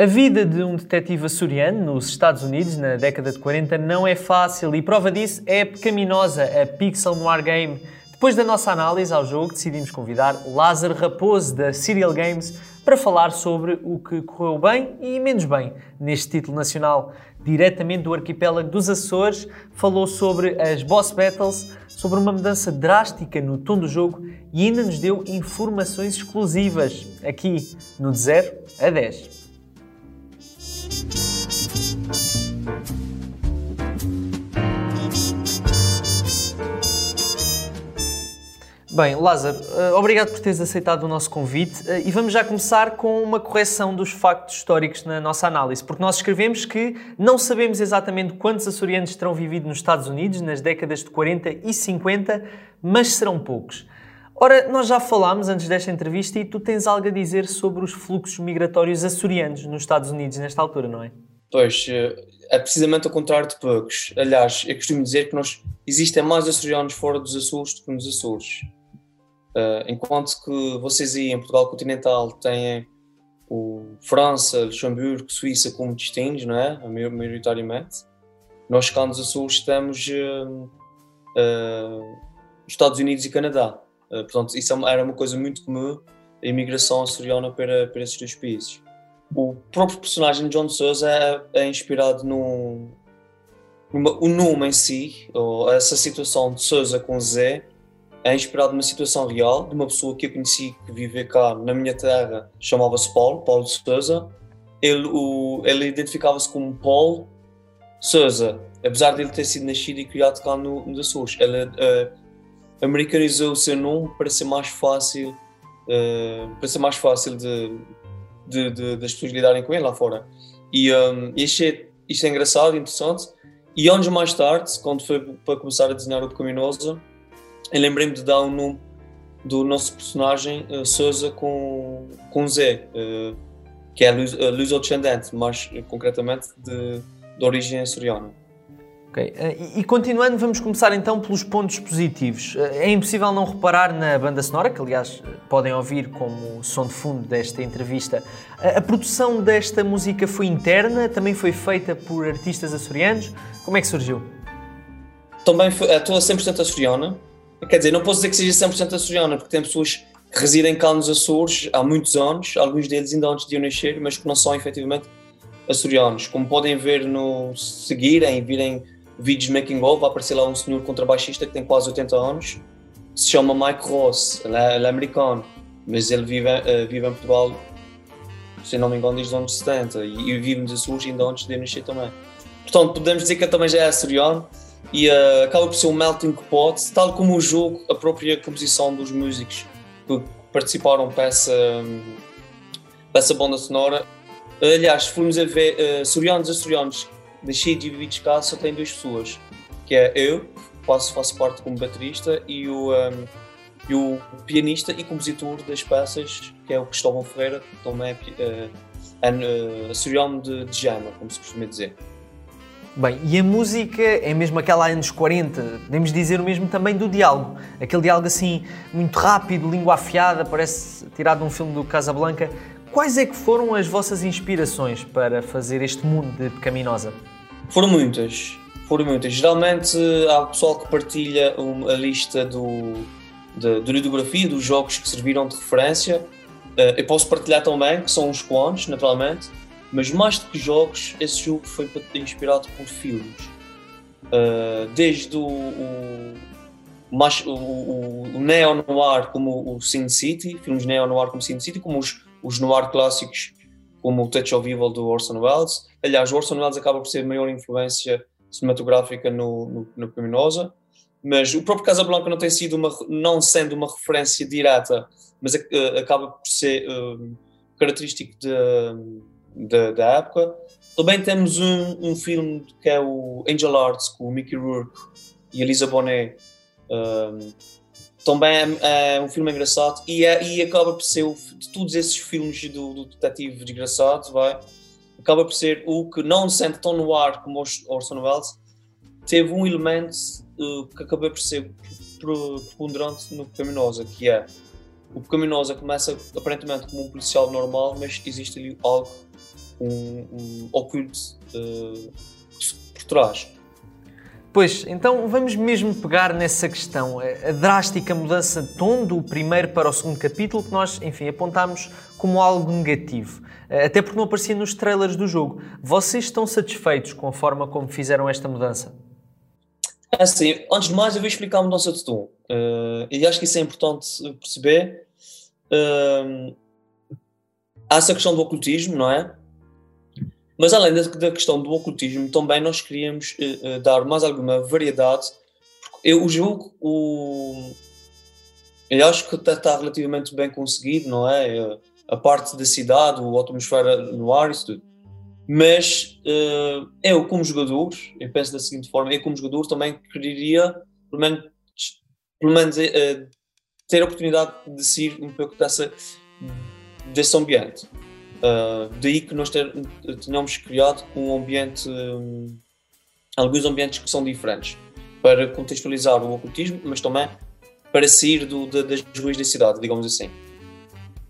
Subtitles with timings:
[0.00, 4.14] A vida de um detetive açoriano nos Estados Unidos na década de 40 não é
[4.14, 7.82] fácil e prova disso é a pecaminosa, a Pixel Noir Game.
[8.12, 13.32] Depois da nossa análise ao jogo, decidimos convidar Lázaro Raposo da Serial Games para falar
[13.32, 17.12] sobre o que correu bem e menos bem neste título nacional.
[17.40, 23.58] Diretamente do arquipélago dos Açores, falou sobre as boss battles, sobre uma mudança drástica no
[23.58, 29.47] tom do jogo e ainda nos deu informações exclusivas aqui no de 0 a 10.
[38.98, 42.96] Bem, Lázaro, eh, obrigado por teres aceitado o nosso convite eh, e vamos já começar
[42.96, 47.80] com uma correção dos factos históricos na nossa análise, porque nós escrevemos que não sabemos
[47.80, 52.42] exatamente quantos açorianos terão vivido nos Estados Unidos nas décadas de 40 e 50,
[52.82, 53.86] mas serão poucos.
[54.34, 57.92] Ora, nós já falámos antes desta entrevista e tu tens algo a dizer sobre os
[57.92, 61.12] fluxos migratórios açorianos nos Estados Unidos nesta altura, não é?
[61.52, 62.16] Pois, eh,
[62.50, 64.12] é precisamente ao contrário de poucos.
[64.16, 68.04] Aliás, eu costumo dizer que nós existem mais açorianos fora dos Açores do que nos
[68.04, 68.62] Açores.
[69.58, 72.86] Uh, enquanto que vocês aí em Portugal continental têm
[73.50, 76.78] o França, Luxemburgo, Suíça como destinos, não é?
[77.10, 78.04] Maioritariamente.
[78.70, 80.70] Nós cá nos Açores temos uh,
[81.36, 82.16] uh,
[82.68, 83.76] Estados Unidos e Canadá.
[84.08, 85.98] portanto, isso é era uma coisa muito comum,
[86.40, 88.80] a imigração açoriana para, para esses dois países.
[89.34, 92.92] O próprio personagem de John Souza é, é inspirado num,
[93.92, 97.64] o nome em si, ou essa situação de Souza com Z,
[98.30, 101.74] é inspirado numa situação real de uma pessoa que eu conheci que vive cá na
[101.74, 104.28] minha terra, chamava-se Paulo, Paulo Souza.
[104.80, 105.08] Ele,
[105.64, 107.28] ele identificava-se como Paulo
[108.00, 111.36] Souza, apesar de ele ter sido nascido e criado cá no, no Açores.
[111.40, 112.12] Ele uh,
[112.82, 117.76] americanizou o seu nome para ser mais fácil, uh, para ser mais fácil de,
[118.46, 120.26] de, de, das pessoas lidarem com ele lá fora.
[120.72, 123.28] E, um, e achei isto é engraçado, interessante.
[123.76, 127.00] E anos mais tarde, quando foi para começar a desenhar o Pecaminoso,
[127.72, 128.80] eu lembrei-me de dar o um nome
[129.44, 133.36] do nosso personagem uh, Souza com, com Z, uh,
[133.94, 137.00] que é luso-descendente, mas uh, concretamente de,
[137.38, 138.30] de origem açoriana.
[139.10, 139.34] Ok,
[139.74, 142.56] e, e continuando, vamos começar então pelos pontos positivos.
[142.56, 147.26] É impossível não reparar na banda sonora, que aliás podem ouvir como som de fundo
[147.26, 148.22] desta entrevista.
[148.58, 153.32] A, a produção desta música foi interna, também foi feita por artistas açorianos.
[153.64, 154.22] Como é que surgiu?
[155.42, 157.16] Também foi, é toda 100% açoriana
[157.66, 160.92] Quer dizer, não posso dizer que seja 100% açoriana, porque tem pessoas que residem cá
[160.92, 164.36] nos Açores há muitos anos, alguns deles ainda antes de eu nascer, mas que não
[164.36, 165.08] são efetivamente
[165.68, 166.26] açorianos.
[166.28, 168.82] Como podem ver no seguirem, virem
[169.18, 172.60] vídeos making of, vai aparecer lá um senhor contrabaixista que tem quase 80 anos,
[173.14, 175.44] se chama Mike Ross, ele é, ele é americano,
[175.86, 177.52] mas ele vive, uh, vive em Portugal,
[178.62, 181.46] se não me engano, desde os anos 70 e, e vive nos Açores ainda antes
[181.46, 182.12] de eu nascer também.
[182.62, 184.46] Portanto, podemos dizer que ele também já é açoriano
[184.92, 188.94] e uh, acaba por ser um melting pot, tal como o jogo, a própria composição
[188.94, 189.66] dos músicos
[190.06, 190.22] que
[190.52, 191.52] participaram para essa,
[193.12, 194.06] para essa banda sonora.
[194.60, 197.08] Aliás, se formos a ver, uh, Sorianos a Sorianos,
[197.42, 199.38] deixei de divididos cá, só tem duas pessoas,
[199.86, 203.24] que é eu, que faço, faço parte como baterista, e o, um,
[203.88, 208.16] e o pianista e compositor das peças, que é o Cristóvão Ferreira, que também
[209.22, 211.94] é uh, de, de Jama, como se costuma dizer.
[212.98, 217.08] Bem, e a música é mesmo aquela anos 40, podemos dizer o mesmo também do
[217.08, 217.56] diálogo.
[217.80, 222.50] Aquele diálogo assim, muito rápido, língua afiada, parece tirado de um filme do Casablanca.
[222.90, 227.12] Quais é que foram as vossas inspirações para fazer este mundo de Pecaminosa?
[227.68, 228.58] Foram muitas,
[228.88, 229.32] foram muitas.
[229.32, 229.96] Geralmente
[230.28, 232.94] há pessoal que partilha a lista do,
[233.54, 236.26] da, litografia, dos jogos que serviram de referência.
[236.76, 239.50] Eh, eu posso partilhar também, que são uns quantos, naturalmente
[239.92, 243.48] mas mais do que jogos, esse jogo foi inspirado por filmes.
[244.26, 246.34] Uh, desde o, o,
[247.46, 252.58] o, o neo-noir como o Sin City, filmes neo-noir como Sin City, como os, os
[252.58, 253.52] noir clássicos
[254.02, 255.86] como o Touch of Evil do Orson Welles.
[256.02, 260.72] Aliás, o Orson Welles acaba por ser a maior influência cinematográfica no, no, no Criminosa,
[261.22, 265.08] mas o próprio Casablanca não tem sido uma, não sendo uma referência direta,
[265.40, 267.36] mas uh, acaba por ser uh,
[267.78, 268.48] característico de
[269.58, 270.54] da, da época.
[270.96, 274.98] Também temos um, um filme que é o Angel Hearts, com o Mickey Rourke
[275.52, 276.36] e a Lisa Bonet.
[276.88, 277.52] Um,
[278.24, 281.24] também é, é, um filme engraçado e, é, e acaba por ser,
[281.56, 284.58] de todos esses filmes do, do detetive desgraçado, vai,
[285.18, 288.58] acaba por ser o que, não sendo tão no ar como Orson Welles,
[289.26, 290.14] teve um elemento
[290.58, 291.70] uh, que acabou por ser
[292.18, 294.44] preponderante no Pecaminosa, que é
[295.14, 299.08] o Pecaminosa começa aparentemente como um policial normal, mas existe ali algo
[299.80, 301.18] um, um oculto
[301.54, 302.12] uh,
[302.94, 303.48] por trás.
[304.52, 309.88] Pois, então vamos mesmo pegar nessa questão, a drástica mudança de tom do primeiro para
[309.88, 314.56] o segundo capítulo, que nós, enfim, apontámos como algo negativo, eh, até porque não aparecia
[314.56, 315.62] nos trailers do jogo.
[315.82, 318.96] Vocês estão satisfeitos com a forma como fizeram esta mudança?
[320.18, 323.44] Assim, antes de mais eu vou explicar a mudança de tom, uh, e acho que
[323.44, 324.08] isso é importante
[324.40, 325.06] perceber.
[325.70, 326.56] Uh,
[327.88, 329.34] há essa questão do ocultismo, não é?
[330.58, 335.28] Mas além da, questão do ocultismo, também nós queríamos uh, uh, dar mais alguma variedade.
[336.02, 337.72] Eu, o jogo, o,
[338.90, 341.62] eu acho que está, está relativamente bem conseguido, não é?
[341.62, 344.82] Uh, a parte da cidade, a atmosfera no ar, isso tudo.
[345.46, 346.18] Mas
[347.02, 347.90] eu, como jogador,
[348.20, 350.74] eu penso da seguinte forma: eu, como jogador, também queria,
[351.10, 351.44] pelo menos,
[352.38, 352.76] pelo menos
[353.88, 355.90] ter a oportunidade de sair um pouco dessa,
[357.14, 357.88] desse ambiente.
[358.38, 362.56] Uh, daí que nós tenhamos criado um ambiente, um,
[363.36, 364.76] alguns ambientes que são diferentes,
[365.20, 367.28] para contextualizar o ocultismo, mas também
[367.92, 370.30] para sair do, das ruas da cidade, digamos assim.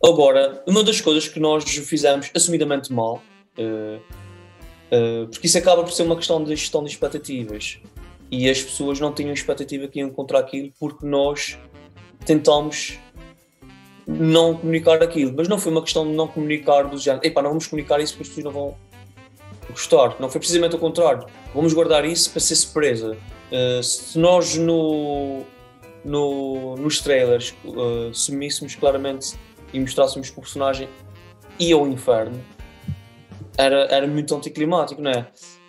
[0.04, 3.22] Agora, uma das coisas que nós fizemos assumidamente mal,
[3.58, 7.80] uh, uh, porque isso acaba por ser uma questão de gestão de expectativas,
[8.30, 11.58] e as pessoas não tinham expectativa que iam encontrar aquilo porque nós
[12.26, 12.98] tentamos
[14.08, 15.34] não comunicar aquilo.
[15.36, 18.14] Mas não foi uma questão de não comunicar do género, epá, não vamos comunicar isso
[18.14, 18.74] porque as pessoas não vão
[19.70, 20.16] gostar.
[20.18, 21.26] Não foi precisamente o contrário.
[21.54, 23.18] Vamos guardar isso para ser surpresa.
[23.52, 25.42] Uh, se nós no,
[26.02, 29.34] no, nos trailers uh, sumíssemos claramente
[29.72, 30.88] e mostrássemos que o personagem
[31.58, 32.42] ia ao inferno,
[33.58, 35.26] era, era muito anticlimático, não é?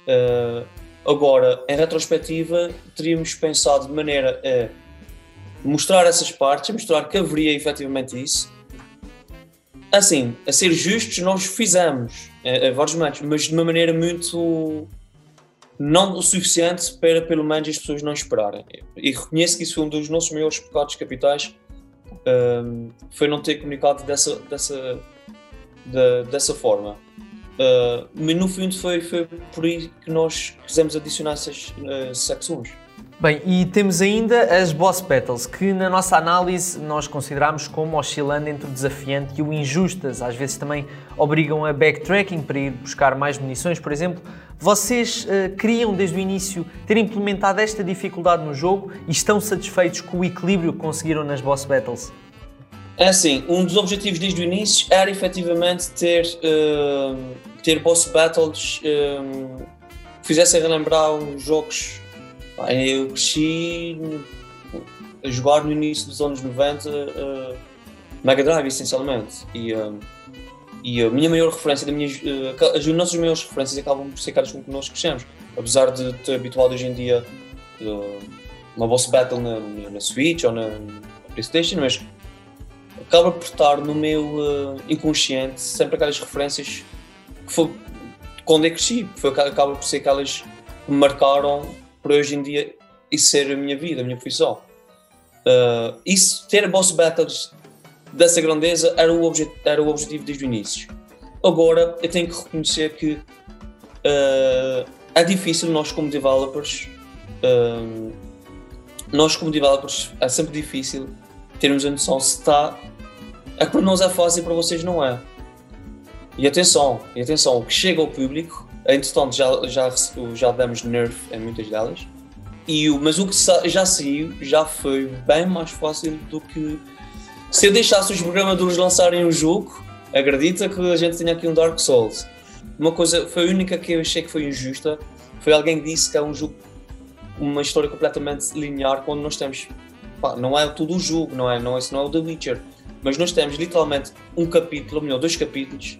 [0.07, 0.65] Uh,
[1.05, 4.88] agora, em retrospectiva, teríamos pensado de maneira a
[5.63, 8.51] mostrar essas partes, mostrar que haveria efetivamente isso.
[9.91, 14.87] Assim, a ser justos, nós fizemos a, a vários momentos, mas de uma maneira muito.
[15.79, 18.63] não o suficiente para pelo menos as pessoas não esperarem.
[18.95, 21.55] E reconheço que isso foi um dos nossos maiores pecados capitais,
[22.63, 24.99] um, foi não ter comunicado dessa, dessa,
[25.85, 26.97] de, dessa forma.
[27.59, 32.71] Uh, mas no fundo foi, foi por aí que nós quisemos adicionar essas uh, secções.
[33.21, 38.47] Bem, e temos ainda as boss battles, que na nossa análise nós consideramos como oscilando
[38.47, 40.21] entre o desafiante e o injustas.
[40.21, 40.87] Às vezes também
[41.17, 44.23] obrigam a backtracking para ir buscar mais munições, por exemplo.
[44.57, 49.99] Vocês uh, queriam desde o início ter implementado esta dificuldade no jogo e estão satisfeitos
[49.99, 52.13] com o equilíbrio que conseguiram nas boss battles?
[52.95, 57.17] É assim, um dos objetivos desde o início era efetivamente ter, uh,
[57.61, 59.61] ter boss battles uh,
[60.21, 61.99] que fizessem relembrar os jogos
[62.69, 63.97] eu cresci
[65.23, 67.57] a jogar no início dos anos 90 uh,
[68.23, 69.45] Mega Drive, essencialmente.
[69.53, 69.99] E, uh,
[70.83, 74.31] e a minha maior referência, da minha, uh, as nossas maiores referências acabam por ser
[74.31, 75.25] caras com que nós crescemos.
[75.57, 77.25] Apesar de ter habituado hoje em dia
[77.81, 78.19] uh,
[78.75, 79.59] uma boss battle na,
[79.89, 81.01] na Switch ou na, na,
[81.33, 82.01] PlayStation, mas
[83.01, 86.83] acaba por estar no meu inconsciente sempre aquelas referências
[87.45, 87.71] que foi
[88.49, 90.41] quando eu cresci, foi, acaba por ser aquelas
[90.85, 91.61] que me marcaram
[92.01, 92.75] para hoje em dia
[93.11, 94.59] isso ser a minha vida, a minha profissão.
[95.45, 97.51] Uh, isso, ter boss battles
[98.13, 99.31] dessa grandeza era o,
[99.65, 100.89] era o objetivo desde o início.
[101.43, 106.87] Agora, eu tenho que reconhecer que uh, é difícil nós como developers
[107.43, 108.11] uh,
[109.11, 111.09] nós como developers é sempre difícil
[111.59, 112.77] termos a noção se está
[113.57, 115.19] é que para nós é fácil para vocês não é
[116.37, 119.93] e atenção, e atenção, o que chega ao público Entretanto, já, já,
[120.33, 122.07] já damos nerf em muitas delas.
[122.67, 123.35] E mas o que
[123.69, 126.79] já saiu já foi bem mais fácil do que
[127.51, 129.83] se eu deixasse os programadores lançarem um jogo.
[130.13, 132.25] Acredita que a gente tinha aqui um Dark Souls.
[132.79, 134.97] Uma coisa, foi a única que eu achei que foi injusta.
[135.39, 136.55] Foi alguém que disse que é um jogo,
[137.39, 139.67] uma história completamente linear, quando nós temos.
[140.19, 141.59] Pá, não é tudo o jogo, não é?
[141.59, 142.61] Não, esse não é o The Witcher.
[143.03, 145.99] Mas nós temos literalmente um capítulo, ou melhor, dois capítulos,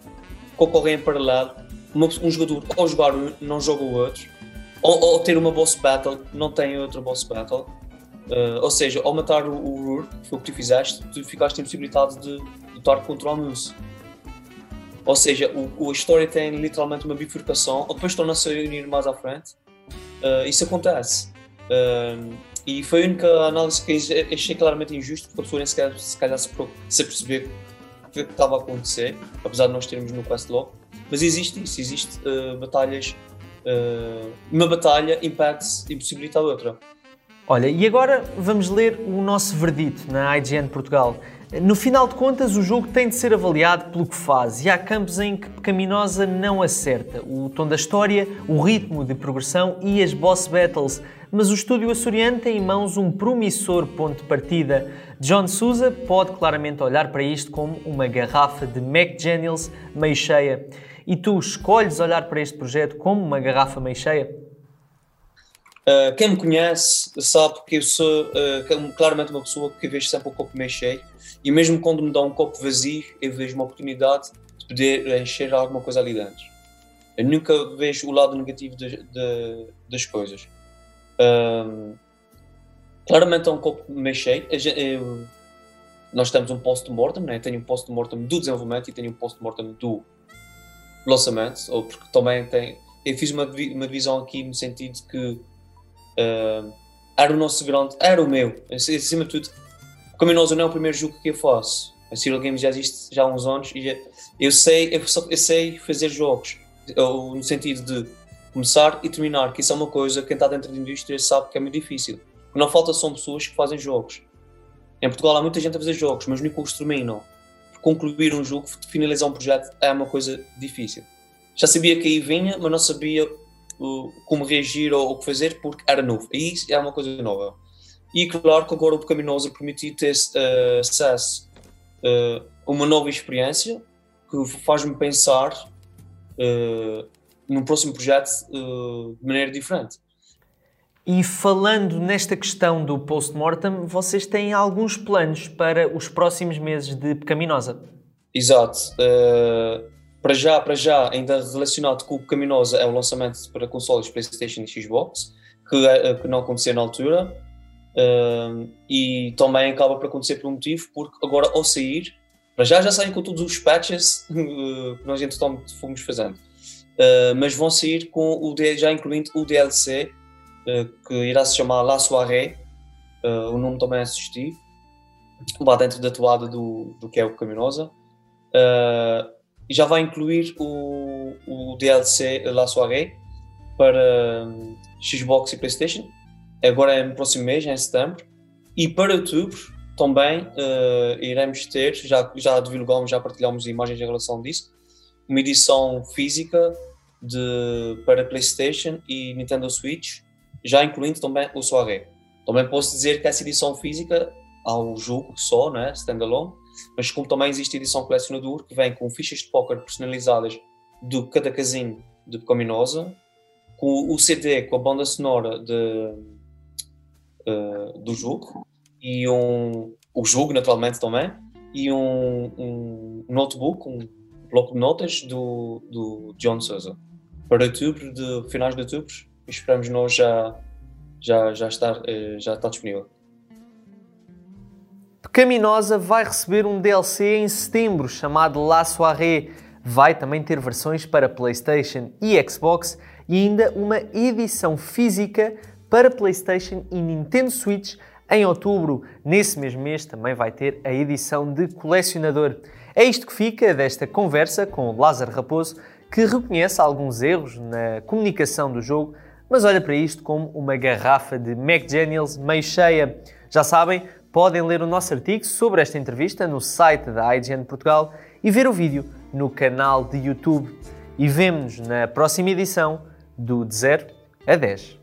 [0.58, 1.52] que ocorrem em paralelo
[1.94, 4.30] uma, um jogador ao jogar não joga o outro,
[4.82, 7.68] ou, ou, ter uma boss battle não tem outra boss battle.
[8.28, 11.24] Uh, ou seja, ao matar o, o Rur, que foi o que tu fizeste, tu
[11.24, 12.38] ficaste impossibilitado de
[12.76, 13.74] lutar contra o Muse.
[15.04, 19.08] Ou seja, o, a história tem literalmente uma bifurcação, ou depois torna-se a unir mais
[19.08, 19.56] à frente.
[20.22, 21.32] Uh, isso acontece.
[21.66, 23.98] Uh, e foi a única análise que
[24.32, 26.50] achei claramente injusto, porque a pessoa nem sequer se calhar se,
[26.88, 27.50] se perceber
[28.08, 30.70] o que estava a acontecer, apesar de nós termos no quest log.
[31.10, 33.16] Mas existe isso, existe uh, batalhas.
[33.66, 35.96] Uh, uma batalha impede e
[36.38, 36.78] a outra.
[37.48, 41.18] Olha, e agora vamos ler o nosso verdito na IGN Portugal.
[41.52, 44.78] No final de contas, o jogo tem de ser avaliado pelo que faz e há
[44.78, 47.24] campos em que Pecaminosa não acerta.
[47.26, 51.02] O tom da história, o ritmo de progressão e as boss battles.
[51.32, 54.92] Mas o estúdio açoriano tem em mãos um promissor ponto de partida.
[55.20, 60.68] John Souza pode claramente olhar para isto como uma garrafa de McDaniels meio cheia.
[61.08, 64.49] E tu escolhes olhar para este projeto como uma garrafa meio cheia?
[65.90, 70.30] Uh, quem me conhece sabe que eu sou uh, claramente uma pessoa que vejo sempre
[70.30, 71.02] o copo meio cheio
[71.44, 75.52] e mesmo quando me dá um copo vazio, eu vejo uma oportunidade de poder encher
[75.52, 76.46] alguma coisa ali dentro.
[77.18, 80.48] Eu nunca vejo o lado negativo de, de, das coisas.
[81.20, 81.96] Um,
[83.08, 84.46] claramente é um copo meio cheio.
[84.52, 85.26] Eu,
[86.14, 87.40] nós temos um post-mortem, né?
[87.40, 90.04] tenho um post-mortem do desenvolvimento e tenho um post-mortem do
[91.08, 92.78] lançamento, ou porque também tem.
[93.04, 95.40] Eu fiz uma, uma divisão aqui no sentido que
[96.20, 96.74] uh,
[97.18, 99.50] era o nosso grande, era o meu, acima de tudo,
[100.14, 101.98] o Caminoso não é o primeiro jogo que eu faço.
[102.12, 103.96] A Serial Games já existe já há uns anos e
[104.40, 106.58] eu, sei, eu, só, eu sei fazer jogos,
[106.98, 108.10] ou, no sentido de
[108.52, 111.58] começar e terminar, que isso é uma coisa, quem está dentro da indústria sabe que
[111.58, 112.20] é muito difícil.
[112.50, 114.24] O que não falta são pessoas que fazem jogos.
[115.02, 117.22] Em Portugal há muita gente a fazer jogos, mas nunca os terminam
[117.82, 121.04] concluir um jogo, finalizar um projeto é uma coisa difícil.
[121.56, 123.30] Já sabia que aí vinha, mas não sabia
[123.80, 126.28] uh, como reagir ou o que fazer porque era novo.
[126.32, 127.56] E isso é uma coisa nova.
[128.14, 131.50] E claro que agora o Pecaminoso permitiu ter uh, acesso
[132.04, 133.82] uh, uma nova experiência
[134.30, 135.54] que faz-me pensar
[136.38, 137.08] uh,
[137.48, 139.98] num próximo projeto uh, de maneira diferente.
[141.06, 147.16] E falando nesta questão do post-mortem, vocês têm alguns planos para os próximos meses de
[147.16, 147.82] Pecaminosa?
[148.34, 148.78] Exato.
[149.00, 149.90] Uh,
[150.22, 154.62] para já, para já, ainda relacionado com o Pecaminosa, é o lançamento para consoles PlayStation
[154.62, 155.34] e Xbox,
[155.70, 157.36] que, uh, que não aconteceu na altura.
[157.96, 162.16] Uh, e também acaba por acontecer por um motivo, porque agora ao sair,
[162.56, 166.38] para já já saem com todos os patches que nós entretanto fomos fazendo.
[167.38, 170.12] mas vão sair com o já incluindo o DLC
[170.70, 172.58] eh, que irá se chamar La Soirée,
[173.24, 174.56] uh, o nome também é sugestivo,
[175.62, 177.90] lá dentro da toada do, do que é o Caminosa.
[178.50, 179.39] Uh,
[179.70, 183.16] e já vai incluir o, o DLC La Soirée
[183.78, 186.10] para um, Xbox e PlayStation,
[186.64, 188.26] agora é no próximo mês, em setembro.
[188.76, 189.58] E para outubro
[189.98, 194.72] também uh, iremos ter, já, já divulgamos, já partilhamos imagens em relação disso,
[195.28, 196.74] uma edição física
[197.22, 200.22] de, para PlayStation e Nintendo Switch
[200.64, 202.08] já incluindo também o Soirée.
[202.46, 204.32] Também posso dizer que essa edição física
[204.66, 206.52] há um jogo só, né, standalone,
[206.96, 210.60] mas como também existe edição colecionador que vem com fichas de póquer personalizadas
[211.02, 213.16] de cada casinho de Pecaminosa,
[213.78, 216.14] com o CD com a banda sonora de,
[217.48, 218.68] uh, do jogo
[219.02, 221.32] e um, o jogo naturalmente também
[221.74, 224.00] e um, um notebook, um
[224.50, 226.98] bloco de notas do, do John Souza
[227.48, 230.56] para outubro, de finais de outubro esperamos nós já,
[231.20, 233.10] já, já, estar, eh, já está disponível.
[235.32, 239.52] Pecaminosa vai receber um DLC em setembro chamado La Soirée.
[239.86, 245.54] Vai também ter versões para PlayStation e Xbox e ainda uma edição física
[245.88, 247.96] para PlayStation e Nintendo Switch
[248.30, 249.04] em outubro.
[249.24, 252.56] Nesse mesmo mês também vai ter a edição de colecionador.
[252.96, 255.76] É isto que fica desta conversa com Lázaro Raposo,
[256.12, 259.14] que reconhece alguns erros na comunicação do jogo
[259.50, 263.18] mas olha para isto como uma garrafa de McDaniels meio cheia.
[263.50, 268.14] Já sabem, podem ler o nosso artigo sobre esta entrevista no site da IGN Portugal
[268.44, 270.78] e ver o vídeo no canal de YouTube.
[271.18, 273.02] E vemo-nos na próxima edição
[273.38, 274.08] do De 0
[274.48, 274.99] a 10.